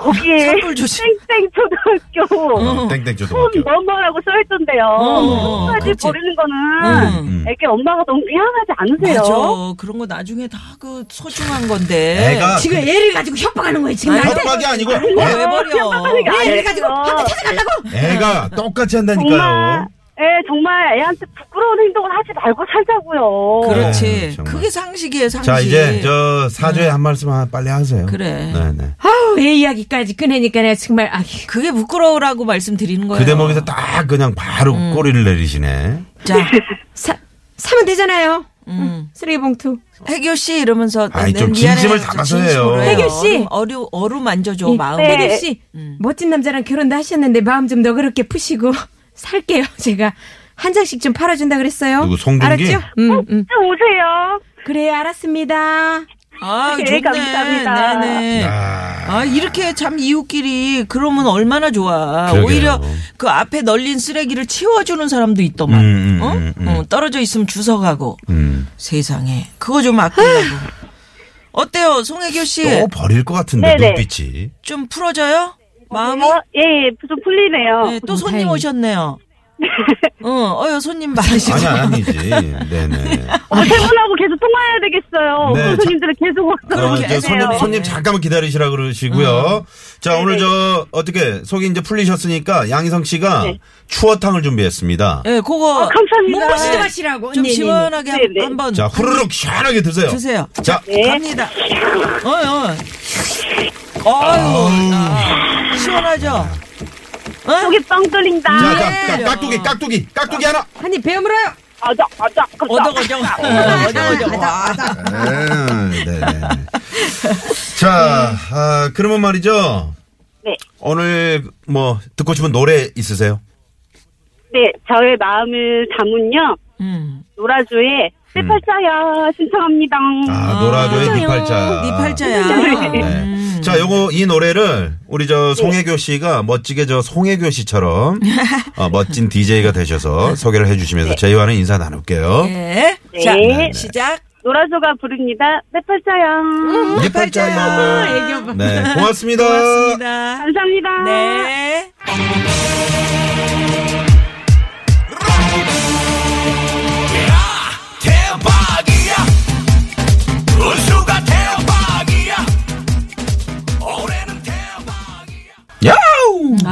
거기에 0.00 0.46
산불 0.46 0.74
조심. 0.74 1.04
땡땡 1.28 1.48
초등학교 1.54 2.54
어, 2.84 2.88
땡땡 2.88 3.16
손 3.16 3.28
초등학교. 3.28 3.60
뭐뭐라고 3.70 4.18
써있던데요. 4.24 4.84
어, 4.98 5.66
끝까지 5.66 5.84
그렇지. 5.84 6.06
버리는 6.06 6.34
거는 6.36 7.28
음. 7.28 7.44
애기 7.48 7.64
엄마가 7.66 8.02
너무 8.06 8.20
미안하지 8.26 8.72
않으세요? 8.76 9.20
맞아. 9.20 9.74
그런 9.78 9.98
거 9.98 10.06
나중에 10.06 10.48
다 10.48 10.58
그 10.80 11.04
소중한 11.08 11.66
건데. 11.68 12.34
애가 12.36 12.56
지금 12.56 12.76
애를 12.76 13.12
가지고 13.14 13.36
협박하는 13.36 13.80
거예요 13.82 13.96
지금 13.96 14.16
나한테. 14.16 14.40
협박이 14.40 14.66
아니고 14.66 14.90
왜 14.90 14.98
버려? 15.46 15.78
협박하는 15.78 16.24
게 16.24 16.30
애를 16.30 16.40
아니에요. 16.40 16.64
가지고 16.64 16.86
한테 16.88 17.24
찾아가려고. 17.24 17.70
애가 17.94 18.48
똑같이 18.56 18.96
정말, 18.96 19.14
한다니까요. 19.16 19.86
예, 20.20 20.24
정말 20.46 20.96
애한테 20.98 21.26
부끄러운 21.36 21.80
행동을 21.80 22.08
하지 22.12 22.28
말고 22.34 22.64
살자고요. 22.72 23.60
그렇지. 23.68 24.02
네, 24.04 24.30
정말. 24.30 24.54
그게 24.54 24.70
상식이에요, 24.70 25.28
상식. 25.28 25.46
자 25.46 25.58
이제 25.58 26.00
저 26.02 26.48
사죄 26.48 26.86
한 26.88 27.00
말씀 27.00 27.28
만 27.30 27.50
빨리 27.50 27.68
하세요. 27.68 28.06
그래. 28.06 28.52
네네. 28.52 28.94
아우 28.98 29.38
애 29.40 29.52
이야기까지 29.54 30.16
꺼내니까 30.16 30.62
내가 30.62 30.74
정말 30.76 31.10
아 31.12 31.20
그게 31.48 31.72
부끄러우라고 31.72 32.44
말씀드리는 32.44 33.08
거예요. 33.08 33.18
그 33.18 33.26
대목에서 33.28 33.64
딱 33.64 34.06
그냥 34.06 34.34
바로 34.36 34.74
음. 34.74 34.92
꼬리를 34.94 35.24
내리시네. 35.24 36.02
자, 36.22 36.36
사, 36.94 37.16
사면 37.56 37.84
되잖아요. 37.84 38.44
음. 38.68 39.10
쓰레기 39.14 39.38
봉투. 39.38 39.78
해교 40.08 40.36
씨 40.36 40.60
이러면서 40.60 41.08
아이, 41.12 41.32
네, 41.32 41.38
좀 41.40 41.50
미안해요. 41.52 41.74
진심을 41.76 41.98
좀 41.98 42.06
담아서 42.06 42.36
해요. 42.38 42.46
진심으로. 42.46 42.82
해교 42.82 43.08
씨. 43.08 43.46
어루 43.50 43.50
어루, 43.50 43.88
어루 43.90 44.20
만져줘 44.20 44.70
예, 44.72 44.76
마음. 44.76 44.96
네. 44.98 45.16
혜교 45.16 45.36
씨 45.36 45.60
음. 45.74 45.96
멋진 45.98 46.30
남자랑 46.30 46.62
결혼도 46.62 46.94
하셨는데 46.94 47.40
마음 47.40 47.66
좀 47.68 47.82
너그럽게 47.82 48.22
푸시고 48.24 48.72
살게요. 49.14 49.64
제가 49.78 50.12
한 50.54 50.72
장씩 50.72 51.00
좀 51.00 51.12
팔아준다 51.12 51.56
그랬어요. 51.56 52.02
누구, 52.02 52.16
송중기? 52.16 52.46
알았죠? 52.46 52.86
음, 52.98 53.10
음. 53.28 53.46
좀 53.48 53.66
오세요. 53.70 54.40
그래 54.64 54.90
알았습니다. 54.90 56.02
아, 56.40 56.74
네, 56.76 56.84
좋네. 56.84 57.00
감사합니다. 57.00 57.98
네네. 58.00 58.44
아, 58.44 59.04
아, 59.08 59.24
이렇게 59.24 59.72
참 59.74 59.98
이웃끼리 59.98 60.86
그러면 60.88 61.26
얼마나 61.26 61.70
좋아. 61.70 62.26
그러게요. 62.32 62.44
오히려 62.44 62.80
그 63.16 63.28
앞에 63.28 63.62
널린 63.62 63.98
쓰레기를 63.98 64.46
치워주는 64.46 65.08
사람도 65.08 65.42
있더만. 65.42 65.80
음, 65.80 65.84
음, 65.84 66.22
어? 66.22 66.32
음, 66.32 66.54
음. 66.58 66.68
어, 66.68 66.82
떨어져 66.88 67.20
있으면 67.20 67.46
주워가고. 67.46 68.18
음. 68.30 68.66
세상에. 68.76 69.46
그거 69.58 69.80
좀 69.82 70.00
아끼려고. 70.00 70.40
어때요, 71.52 72.02
송혜교 72.02 72.44
씨? 72.44 72.64
또 72.80 72.88
버릴 72.88 73.24
것 73.24 73.34
같은데 73.34 73.76
네네. 73.76 73.94
눈빛이. 73.94 74.50
좀 74.62 74.88
풀어져요? 74.88 75.54
마음이? 75.94 76.22
어, 76.22 76.42
예, 76.56 76.60
예, 76.60 76.90
좀 77.08 77.16
풀리네요. 77.24 77.86
네, 77.90 78.00
또 78.06 78.12
음, 78.12 78.16
손님 78.16 78.32
다행이다. 78.46 78.52
오셨네요. 78.52 79.18
어, 80.24 80.62
어여 80.64 80.80
손님 80.80 81.14
많으시고. 81.14 81.56
아니 81.56 81.66
아니지. 81.66 82.12
네네. 82.12 83.26
어, 83.48 83.56
세 83.64 83.76
분하고 83.76 84.14
계속 84.18 84.40
통화해야 84.40 84.80
되겠어요. 84.82 85.52
네, 85.54 85.62
어떤 85.62 85.76
손님들은 85.76 86.14
계속 86.18 86.50
어, 86.50 86.54
그렇게 86.68 87.08
저 87.08 87.20
손님, 87.20 87.46
하세요. 87.46 87.58
손님 87.58 87.82
잠깐만 87.82 88.20
기다리시라 88.20 88.70
그러시고요. 88.70 89.64
자, 90.00 90.16
오늘 90.16 90.38
저, 90.38 90.86
어떻게, 90.90 91.42
속이 91.44 91.66
이제 91.68 91.80
풀리셨으니까 91.80 92.68
양희성 92.68 93.04
씨가 93.04 93.44
네. 93.44 93.58
추어탕을 93.86 94.42
준비했습니다. 94.42 95.22
예, 95.26 95.30
그거. 95.40 95.84
어, 95.84 95.88
감사합니다. 95.88 96.38
몸보신 96.40 96.72
좀 96.72 96.82
하시라고. 96.82 97.32
좀 97.32 97.42
네, 97.44 97.48
네, 97.48 97.48
네. 97.50 97.54
시원하게 97.54 98.10
한- 98.10 98.20
네, 98.20 98.26
네. 98.36 98.44
한번. 98.44 98.74
자, 98.74 98.86
후루룩 98.86 99.32
시원하게 99.32 99.82
드세요. 99.82 100.08
드세요. 100.08 100.48
자, 100.62 100.80
네. 100.86 101.08
갑니다. 101.10 101.48
어, 102.24 102.28
어. 102.30 102.76
어유 104.06 104.90
아, 104.94 105.76
시원하죠? 105.76 106.48
어? 107.46 107.60
속이 107.62 107.78
뻥 107.80 108.02
뚫린다. 108.10 108.58
자, 108.58 108.74
네. 108.90 109.06
자, 109.06 109.18
자, 109.18 109.24
깍두기, 109.24 109.58
깍두기, 109.62 110.08
깍두기 110.14 110.44
하나. 110.44 110.64
한입 110.76 111.02
배워 111.02 111.20
물어요. 111.20 111.52
아자, 111.80 112.04
아자, 112.18 112.46
어덕어정. 112.60 113.22
어덕어정. 113.22 114.40
와. 114.40 114.66
아, 115.06 115.90
네네. 115.90 116.20
자, 117.78 118.32
아, 118.52 118.90
그러면 118.94 119.20
말이죠. 119.20 119.94
네. 120.44 120.56
오늘 120.80 121.44
뭐, 121.66 121.98
듣고 122.16 122.32
싶은 122.34 122.52
노래 122.52 122.88
있으세요? 122.96 123.40
네, 124.52 124.72
저의 124.88 125.16
마음을 125.18 125.88
담은요. 125.98 126.56
음. 126.80 127.22
노라조의 127.36 128.10
네 128.36 128.42
팔자야 128.46 129.30
신청합니다. 129.36 129.96
아, 130.28 130.60
노라조의 130.62 131.06
맞아요. 131.06 131.18
니팔자. 131.20 131.82
네 131.82 131.90
팔자야. 131.90 132.46
네. 132.90 133.43
음. 133.64 133.74
자, 133.74 133.78
요거 133.80 134.10
이 134.12 134.26
노래를 134.26 134.94
우리 135.08 135.26
저 135.26 135.54
송혜교 135.54 135.96
씨가 135.96 136.42
멋지게 136.42 136.86
저 136.86 137.02
송혜교 137.02 137.50
씨처럼 137.50 138.20
어, 138.76 138.88
멋진 138.90 139.28
DJ가 139.28 139.72
되셔서 139.72 140.34
소개를 140.36 140.66
해주시면서 140.68 141.14
저희와는 141.16 141.54
인사 141.54 141.78
나눌게요. 141.78 142.44
네. 142.44 142.98
네. 143.12 143.24
자, 143.24 143.34
네. 143.34 143.70
시작. 143.72 144.20
노라조가 144.44 144.94
부릅니다. 145.00 145.62
네 145.72 145.80
팔자야. 145.86 147.00
네 147.00 147.10
팔자야. 147.10 148.16
애교 148.16 148.46
봐. 148.46 148.52
네, 148.54 148.82
고맙습니다. 148.94 149.42
고맙습니다. 149.42 150.38
감사합니다. 150.38 151.04
네. 151.04 152.73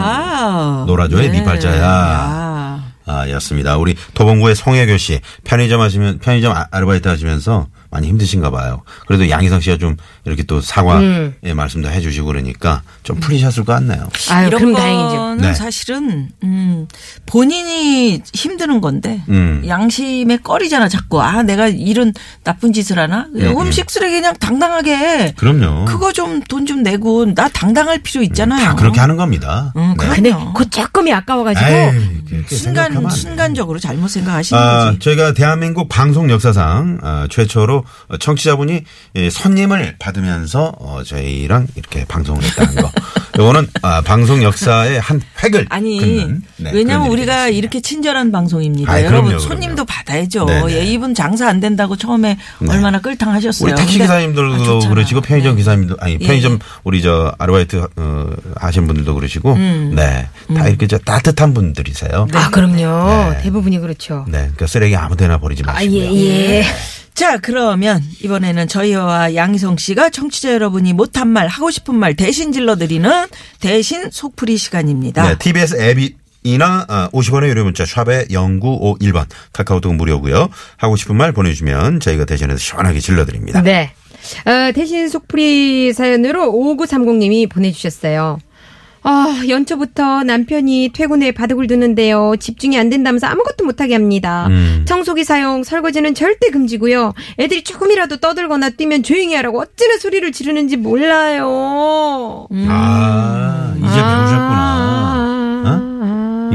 아. 0.03 0.85
노라조의 0.87 1.31
네 1.31 1.45
팔자야. 1.45 1.83
아. 1.85 2.83
아, 3.07 3.29
였습니다. 3.31 3.77
우리 3.77 3.97
도봉구의 4.15 4.55
송혜교 4.55 4.97
씨 4.97 5.21
편의점 5.45 5.81
하시면 5.81 6.19
편의점 6.21 6.53
아- 6.57 6.67
아르바이트 6.71 7.09
하시면서 7.09 7.67
많이 7.93 8.09
힘드신가 8.09 8.51
봐요. 8.51 8.83
그래도 9.07 9.29
양희성 9.29 9.61
씨가 9.61 9.77
좀 9.77 9.97
이렇게 10.25 10.43
또 10.45 10.63
사과의 10.63 11.55
말씀도 11.55 11.91
해주시고 11.91 12.27
그러니까 12.27 12.83
좀 13.03 13.21
풀리셨을 13.21 13.65
것 13.65 13.75
같네요. 13.75 14.09
아유 14.31 14.47
이런 14.49 14.61
그럼 14.61 14.73
거는 14.73 14.75
다행이죠. 14.75 15.47
네. 15.47 15.55
사실은 15.55 16.31
음, 16.43 16.89
본인이 17.27 18.23
힘드는 18.33 18.81
건데 18.81 19.23
음. 19.29 19.63
양심의 19.67 20.39
꺼리잖아 20.43 20.89
자꾸 20.89 21.21
아 21.21 21.43
내가 21.43 21.69
이런 21.69 22.15
나쁜 22.45 22.73
짓을 22.73 22.99
하나 22.99 23.27
음, 23.37 23.61
음식 23.61 23.91
쓰레기 23.91 24.17
그냥 24.17 24.35
당당하게 24.41 24.97
해. 24.97 25.35
그럼요. 25.37 25.85
그거 25.85 26.13
좀돈좀 26.13 26.83
내고 26.83 27.27
나 27.35 27.49
당당할 27.49 27.99
필요 27.99 28.23
있잖아요. 28.23 28.65
다 28.65 28.75
그렇게 28.75 29.01
하는 29.01 29.17
겁니다. 29.19 29.73
음, 29.77 29.95
네. 29.99 30.09
근데 30.09 30.31
그럼요. 30.31 30.55
그 30.55 30.71
조금이 30.71 31.13
아까워가지고 31.13 31.67
에이, 31.71 32.45
순간. 32.49 33.11
순간적으로 33.11 33.79
잘못 33.79 34.09
생각하시는 34.09 34.63
아, 34.63 34.85
거지. 34.87 34.99
저희가 35.01 35.35
대한민국 35.35 35.91
방송 35.91 36.31
역사상 36.31 36.99
아, 37.03 37.27
최초로 37.31 37.82
청취자분이 38.19 38.83
예, 39.17 39.31
손님을 39.31 39.97
받으면서 39.99 40.73
어, 40.79 41.03
저희랑 41.05 41.67
이렇게 41.77 42.05
방송을 42.05 42.43
했다는 42.43 42.83
거. 42.83 42.91
요거는 43.39 43.67
아, 43.81 44.03
방송 44.03 44.43
역사의 44.43 45.01
한 45.01 45.21
획을 45.43 45.67
아니 45.71 46.27
네, 46.59 46.71
왜냐하면 46.73 47.07
일이 47.11 47.23
우리가. 47.23 47.49
이렇게 47.49 47.81
친절한 47.81 48.31
방송입니다. 48.31 48.93
아이, 48.93 49.05
여러분 49.05 49.31
그럼요, 49.31 49.39
손님도 49.39 49.85
그럼요. 49.85 49.87
받아야죠. 49.87 50.45
네네. 50.45 50.73
예, 50.75 50.85
이분 50.85 51.15
장사 51.15 51.49
안 51.49 51.59
된다고 51.59 51.97
처음에 51.97 52.37
얼마나 52.69 53.01
끌탕하셨어요. 53.01 53.73
우리 53.73 53.75
택시 53.81 53.99
기사님들도 53.99 54.81
아. 54.85 54.89
그러시고 54.89 55.23
편의점 55.23 55.53
네. 55.53 55.59
기사님도 55.59 55.97
아니 56.01 56.15
예, 56.15 56.19
편의점 56.19 56.53
예. 56.55 56.59
우리 56.85 57.01
저 57.03 57.35
아르바이트 57.39 57.87
어, 57.97 58.31
하신 58.57 58.87
분들도 58.87 59.15
그러시고 59.15 59.55
음. 59.55 59.95
네다 59.95 60.69
이렇게 60.69 60.87
저 60.87 60.99
따뜻한 60.99 61.55
분들이세요. 61.55 62.29
아 62.35 62.51
그럼요. 62.51 63.31
네. 63.33 63.41
대부분이 63.43 63.79
그렇죠. 63.79 64.25
네, 64.29 64.39
그러니까 64.41 64.67
쓰레기 64.67 64.95
아무데나 64.95 65.39
버리지 65.39 65.63
아 65.67 65.73
마시고요. 65.73 66.01
예 66.03 66.59
예. 66.59 66.65
자, 67.15 67.39
그러면 67.39 68.03
이번에는 68.23 68.69
저희와 68.69 69.35
양희성 69.35 69.77
씨가 69.77 70.11
청취자 70.11 70.55
여러분이 70.55 70.93
못한 70.93 71.29
말, 71.29 71.47
하고 71.47 71.71
싶은 71.71 71.95
말 71.95 72.15
대신 72.15 72.53
질러드리는 72.53 73.27
대신 73.61 74.11
속풀이 74.11 74.57
시간입니다. 74.57 75.29
네, 75.29 75.39
TBS 75.39 75.81
앱이 75.81 76.15
이나 76.45 76.85
아, 76.89 77.09
50원의 77.13 77.49
유료 77.49 77.65
문자 77.65 77.85
샵에 77.85 78.27
0951번 78.27 79.27
카카오톡 79.53 79.95
무료고요. 79.95 80.49
하고 80.77 80.97
싶은 80.97 81.17
말 81.17 81.33
보내주시면 81.33 82.01
저희가 82.01 82.25
대신해서 82.25 82.59
시원하게 82.59 82.99
질러드립니다. 82.99 83.63
네. 83.63 83.93
어, 84.45 84.73
대신 84.73 85.09
속풀이 85.09 85.93
사연으로 85.93 86.53
5930님이 86.53 87.49
보내주셨어요. 87.49 88.39
아, 89.05 89.43
연초부터 89.49 90.23
남편이 90.23 90.91
퇴근 90.95 91.23
후에 91.23 91.33
바둑을 91.33 91.67
두는데요. 91.67 92.35
집중이 92.39 92.79
안 92.79 92.89
된다면서 92.89 93.27
아무것도 93.27 93.65
못하게 93.65 93.95
합니다. 93.95 94.47
음. 94.49 94.85
청소기 94.87 95.25
사용, 95.25 95.65
설거지는 95.65 96.15
절대 96.15 96.51
금지고요. 96.51 97.13
애들이 97.39 97.65
조금이라도 97.65 98.19
떠들거나 98.19 98.71
뛰면 98.71 99.03
조용히 99.03 99.35
하라고 99.35 99.61
어찌나 99.61 99.99
소리를 99.99 100.31
지르는지 100.33 100.77
몰라요. 100.77 102.47
아 102.69 103.75
이제 103.77 103.87
배우셨구나. 103.87 105.17
어? 105.19 105.22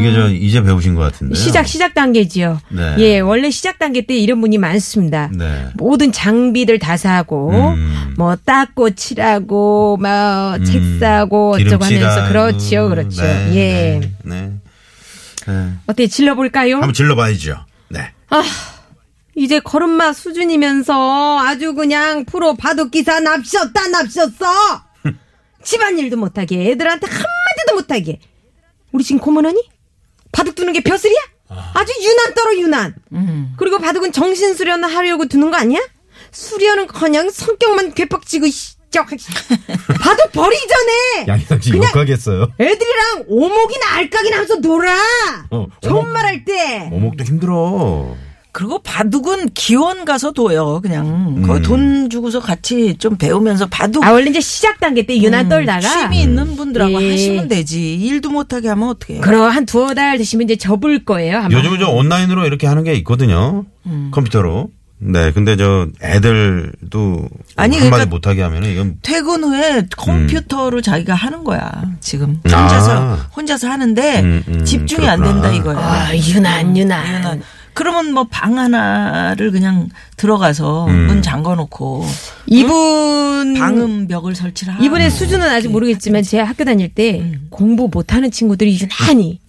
이게 0.08 0.16
저 0.16 0.30
이제 0.30 0.64
배우신 0.64 0.96
것 0.96 1.02
같은데. 1.02 1.36
시작 1.36 1.68
시작 1.68 1.94
단계지요. 1.94 2.60
네. 2.70 2.96
예, 3.00 3.20
원래 3.20 3.50
시작 3.50 3.80
단계 3.80 4.06
때 4.06 4.16
이런 4.16 4.42
분이 4.42 4.58
많습니다. 4.58 5.30
네. 5.34 5.68
모든 5.76 6.12
장비들 6.12 6.80
다 6.80 6.98
사고 6.98 7.52
음. 7.52 8.14
뭐 8.18 8.36
닦고 8.36 8.92
칠하고 8.92 9.98
뭐책 9.98 10.76
음, 10.76 10.98
사고 11.00 11.52
어쩌고 11.56 11.86
하면서. 11.86 12.28
그렇지요, 12.30 12.90
그렇죠. 12.90 13.22
네, 13.22 13.56
예. 13.56 14.00
네. 14.00 14.12
네. 14.24 14.52
네. 15.48 15.74
어떻게 15.86 16.08
질러 16.08 16.36
볼까요? 16.36 16.76
한번 16.76 16.94
질러 16.94 17.16
봐야죠. 17.16 17.58
네. 17.90 18.12
이제 19.38 19.60
걸음마 19.60 20.14
수준이면서 20.14 21.40
아주 21.40 21.76
그냥 21.76 22.26
프로 22.26 22.56
바둑 22.56 22.90
기사 22.90 23.20
납셨다 23.20 23.88
납셨어. 23.90 24.46
집안일도 25.64 26.18
못하게 26.18 26.72
애들한테 26.72 27.06
한마디도 27.06 27.76
못하게. 27.76 28.20
우리 28.92 29.04
지금 29.04 29.22
고문하니? 29.22 29.62
바둑 30.38 30.54
두는 30.54 30.72
게 30.74 30.82
벼슬이야? 30.82 31.18
아주 31.74 31.92
유난 32.00 32.34
떨어 32.36 32.56
유난. 32.60 32.94
그리고 33.58 33.80
바둑은 33.80 34.12
정신 34.12 34.54
수련을 34.54 34.94
하려고 34.94 35.26
두는 35.28 35.50
거 35.50 35.58
아니야? 35.58 35.80
수련은 36.32 36.86
그냥 36.88 37.30
성격만 37.32 37.94
괴팍지고 37.96 38.48
씨, 38.48 38.76
저, 38.92 39.04
바둑 40.00 40.32
버리기 40.34 40.68
전에 40.68 41.28
양희상 41.28 41.60
씨 41.60 41.72
그냥- 41.72 41.90
욕하겠어요. 41.90 42.52
애들이랑 42.60 43.24
오목이나 43.28 43.96
알까기나 43.96 44.36
하면서 44.38 44.56
놀아. 44.58 44.96
어, 45.50 45.66
좋은 45.82 45.96
오목. 46.02 46.08
말할 46.10 46.46
때. 46.46 46.90
어목도 46.94 47.24
힘들어. 47.24 48.16
그리고 48.58 48.80
바둑은 48.80 49.50
기원 49.54 50.04
가서 50.04 50.32
둬요. 50.32 50.80
그냥 50.82 51.44
거기 51.46 51.60
음. 51.60 51.62
돈 51.62 52.10
주고서 52.10 52.40
같이 52.40 52.96
좀 52.98 53.16
배우면서 53.16 53.68
바둑 53.68 54.04
아 54.04 54.12
원래 54.12 54.32
이제 54.32 54.42
시작 54.42 54.80
단계 54.80 55.06
때 55.06 55.16
유난 55.16 55.46
음, 55.46 55.50
떨다가 55.50 55.80
취미 55.82 56.22
있는 56.24 56.56
분들하고 56.56 57.04
예. 57.04 57.12
하시면 57.12 57.50
되지. 57.50 57.94
일도 57.94 58.32
못하게 58.32 58.70
하면 58.70 58.90
어떡해. 58.90 59.20
그럼 59.20 59.52
한 59.52 59.68
두어 59.68 59.94
달 59.94 60.18
되시면 60.18 60.46
이제 60.46 60.56
접을 60.56 61.06
거예요. 61.06 61.38
아마. 61.38 61.50
요즘은 61.56 61.78
저 61.78 61.90
온라인으로 61.90 62.48
이렇게 62.48 62.66
하는 62.66 62.84
게 62.84 62.96
있거든요. 62.96 63.66
음. 63.86 64.10
컴퓨터로. 64.12 64.70
네, 65.00 65.32
근데 65.34 65.56
저 65.56 65.88
애들도 66.02 67.30
아니, 67.58 67.76
한마디 67.78 67.90
그러니까 67.92 68.06
못하게 68.08 68.42
하면은 68.42 68.72
이건 68.72 68.98
퇴근 69.04 69.44
후에 69.44 69.86
컴퓨터로 69.96 70.82
자기가 70.82 71.14
하는 71.14 71.44
거야. 71.44 71.70
지금 72.00 72.42
아. 72.52 72.64
혼자서 72.64 73.16
혼자서 73.36 73.70
하는데 73.70 74.22
음, 74.22 74.44
음, 74.48 74.66
집중이 74.66 75.08
안 75.08 75.20
그렇구나. 75.20 75.42
된다 75.52 75.56
이거야. 75.56 75.78
아 75.78 76.18
유난 76.18 76.76
유난. 76.76 77.08
유난. 77.20 77.42
그러면 77.78 78.12
뭐 78.12 78.24
방 78.30 78.58
하나를 78.58 79.52
그냥 79.52 79.88
들어가서 80.18 80.88
음. 80.88 81.08
문 81.08 81.22
잠궈 81.22 81.54
놓고 81.56 82.06
이분 82.48 83.54
방음벽을 83.54 84.34
설치를 84.36 84.74
하고 84.74 84.84
이분의 84.84 85.12
수준은 85.12 85.48
아직 85.48 85.70
모르겠지만 85.70 86.24
제가 86.24 86.44
학교 86.44 86.64
다닐 86.66 86.90
때 86.90 87.20
음. 87.20 87.48
공부 87.52 87.88
못하는 87.92 88.32
친구들이 88.32 88.80
유난히 88.80 89.40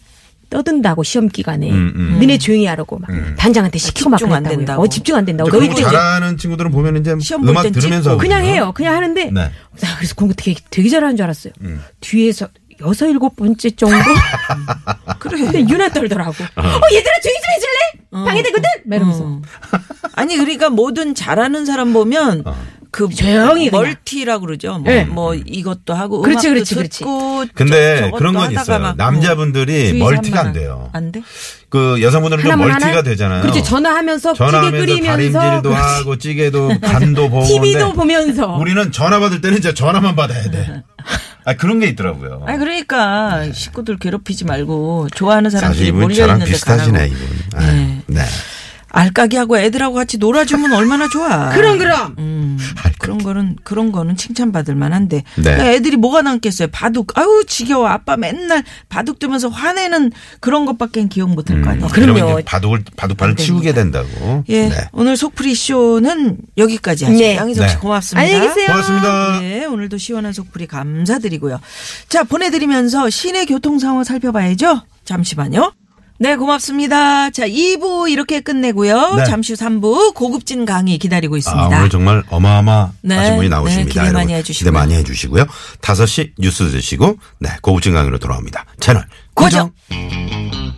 떠든다고 0.51 1.03
시험 1.03 1.29
기간에 1.29 1.71
음, 1.71 1.93
음. 1.97 2.19
너네 2.21 2.39
조용히 2.39 2.67
하라고 2.67 2.99
막 2.99 3.11
단장한테 3.37 3.79
시키고 3.79 4.11
막 4.11 4.19
집중 4.19 4.35
안. 4.35 4.43
된다고. 4.43 4.83
어 4.83 4.87
집중 4.87 5.17
안 5.17 5.25
된다고. 5.25 5.51
너희 5.51 5.69
때 5.69 5.83
잘하는 5.83 6.37
친구들은 6.39 6.71
보면 6.71 6.97
이제 6.99 7.15
시험 7.21 7.43
볼 7.43 7.51
음악 7.51 7.63
땐 7.65 7.73
들으면서 7.73 8.11
찍고. 8.11 8.19
그냥. 8.19 8.45
해요. 8.45 8.73
그냥 8.75 8.95
하는데 8.95 9.25
네. 9.25 9.31
나 9.33 9.97
그래서 9.97 10.15
공부 10.15 10.35
되게 10.35 10.59
되게 10.71 10.89
잘하는 10.89 11.17
줄 11.17 11.25
알았어요. 11.25 11.53
음. 11.63 11.83
뒤에서 12.01 12.49
여섯 12.81 13.07
일곱 13.07 13.35
번째 13.37 13.71
정도. 13.71 13.97
그래. 15.19 15.39
근데 15.43 15.61
유난 15.61 15.91
떨더라고. 15.93 16.31
어 16.31 16.63
얘들아 16.93 17.15
조용히 17.23 17.41
좀 17.41 17.53
해줄래? 17.55 18.25
방해되거든. 18.25 18.63
막 18.87 18.97
이러면서. 18.97 19.25
어. 19.25 19.41
아니 20.15 20.37
그러니까 20.37 20.71
뭐든 20.71 21.15
잘하는 21.15 21.67
사람 21.67 21.93
보면 21.93 22.43
어. 22.47 22.57
그 22.91 23.09
조용히 23.11 23.69
그냥. 23.69 23.85
멀티라고 23.85 24.47
그러죠. 24.47 24.79
뭐, 24.79 24.83
네. 24.93 25.05
뭐 25.05 25.35
이것도 25.35 25.93
하고 25.93 26.23
그렇지, 26.23 26.47
음악도 26.49 26.55
그렇지, 26.55 26.75
그렇지. 26.75 26.99
듣고 27.01 27.45
근데 27.55 27.97
저- 27.97 28.05
저것도 28.07 28.17
그런 28.19 28.35
건 28.35 28.51
있어요. 28.53 28.79
막 28.79 28.97
남자분들이 28.97 29.89
주의 29.91 29.99
멀티가 30.01 30.41
안 30.41 30.53
돼요. 30.55 30.89
안 30.95 31.13
돼? 31.13 31.23
그 31.69 32.01
여성분들은 32.01 32.43
좀 32.45 32.59
멀티가 32.59 32.89
하나? 32.91 33.03
되잖아요. 33.03 33.43
그렇지 33.43 33.63
전화하면서 33.63 34.33
찌개 34.33 34.39
전화하면서 34.45 34.87
끓이면서 34.87 35.39
다림질도 35.39 35.75
하고 35.75 36.17
찌개도 36.17 36.69
간도 36.81 37.29
보고 37.29 37.45
TV도 37.45 37.79
근데 37.79 37.93
보면서 37.95 38.55
우리는 38.57 38.91
전화 38.91 39.21
받을 39.21 39.43
때는 39.43 39.59
이제 39.59 39.75
전화만 39.75 40.17
받아야 40.17 40.51
돼. 40.51 40.83
아 41.49 41.55
그런 41.55 41.81
게 41.81 41.87
있더라고요. 41.87 42.43
아니 42.47 42.59
그러니까 42.59 43.51
식구들 43.55 43.99
괴롭히지 43.99 44.45
말고 44.45 45.09
좋아하는 45.15 45.49
사람들이 45.49 45.93
몰려 45.93 46.27
있는데 46.27 46.45
비슷하시네 46.45 46.99
가라고. 46.99 47.15
이분. 47.15 47.29
아, 47.55 47.61
네. 47.73 48.03
네. 48.07 48.21
알까기하고 48.99 49.59
애들하고 49.59 49.95
같이 49.95 50.19
놀아주면 50.19 50.73
얼마나 50.73 51.09
좋아. 51.09 51.51
그럼 51.55 51.79
그럼. 51.79 52.15
음, 52.19 52.59
그런 52.99 53.19
거는 53.19 53.57
그런 53.63 53.93
거는 53.93 54.17
칭찬받을 54.17 54.75
만한데 54.75 55.17
네. 55.19 55.43
그러니까 55.43 55.67
애들이 55.71 55.97
뭐가 55.97 56.23
남겠어요 56.23 56.69
바둑 56.73 57.17
아유 57.19 57.45
지겨워 57.47 57.87
아빠 57.89 58.17
맨날 58.17 58.63
바둑 58.89 59.19
두면서 59.19 59.49
화내는 59.49 60.13
그런 60.41 60.67
것밖엔 60.67 61.09
기억 61.09 61.31
못 61.31 61.49
할 61.51 61.63
거 61.63 61.71
아니에요 61.71 61.87
음, 61.87 61.91
그러면 61.93 62.15
그럼요. 62.17 62.39
이제 62.41 62.45
바둑을 62.45 62.85
바둑판을 62.97 63.37
치우게 63.37 63.73
된다고. 63.73 64.45
예 64.49 64.69
네. 64.69 64.75
오늘 64.93 65.17
속풀이 65.17 65.55
쇼는 65.55 66.37
여기까지 66.59 67.05
하죠 67.07 67.17
네. 67.19 67.37
양희석 67.37 67.69
씨 67.69 67.75
네. 67.77 67.81
고맙습니다 67.81 68.21
안녕히 68.27 68.49
계세요. 68.49 68.67
고맙습니다. 68.67 69.41
네 69.41 69.65
오늘도 69.65 69.97
시원한 69.99 70.33
속풀이 70.33 70.67
감사드리고요 70.67 71.61
자 72.09 72.25
보내드리면서 72.25 73.09
시내 73.11 73.45
교통 73.47 73.79
상황 73.79 74.05
살펴봐야죠 74.05 74.83
잠시만요 75.05 75.73
네, 76.21 76.35
고맙습니다. 76.35 77.31
자, 77.31 77.47
2부 77.47 78.11
이렇게 78.11 78.41
끝내고요. 78.41 79.15
네. 79.17 79.25
잠시 79.25 79.53
후 79.53 79.59
3부 79.59 80.15
고급진 80.15 80.65
강의 80.65 80.99
기다리고 80.99 81.37
아, 81.37 81.39
있습니다. 81.39 81.77
아, 81.77 81.79
오늘 81.79 81.91
정말 81.91 82.25
어마어마하신 82.29 82.93
네. 83.03 83.37
분이 83.37 83.43
네, 83.43 83.49
나오십니다. 83.49 84.03
기대 84.03 84.13
많이 84.13 84.33
해주시고요. 84.35 84.59
기대 84.59 84.71
많이 84.71 84.95
해주시고요. 84.95 85.47
5시 85.81 86.33
뉴스 86.39 86.69
드시고, 86.71 87.17
네, 87.39 87.51
고급진 87.63 87.95
강의로 87.95 88.19
돌아옵니다. 88.19 88.65
채널 88.81 89.07
고정. 89.35 89.71
고정. 89.89 90.69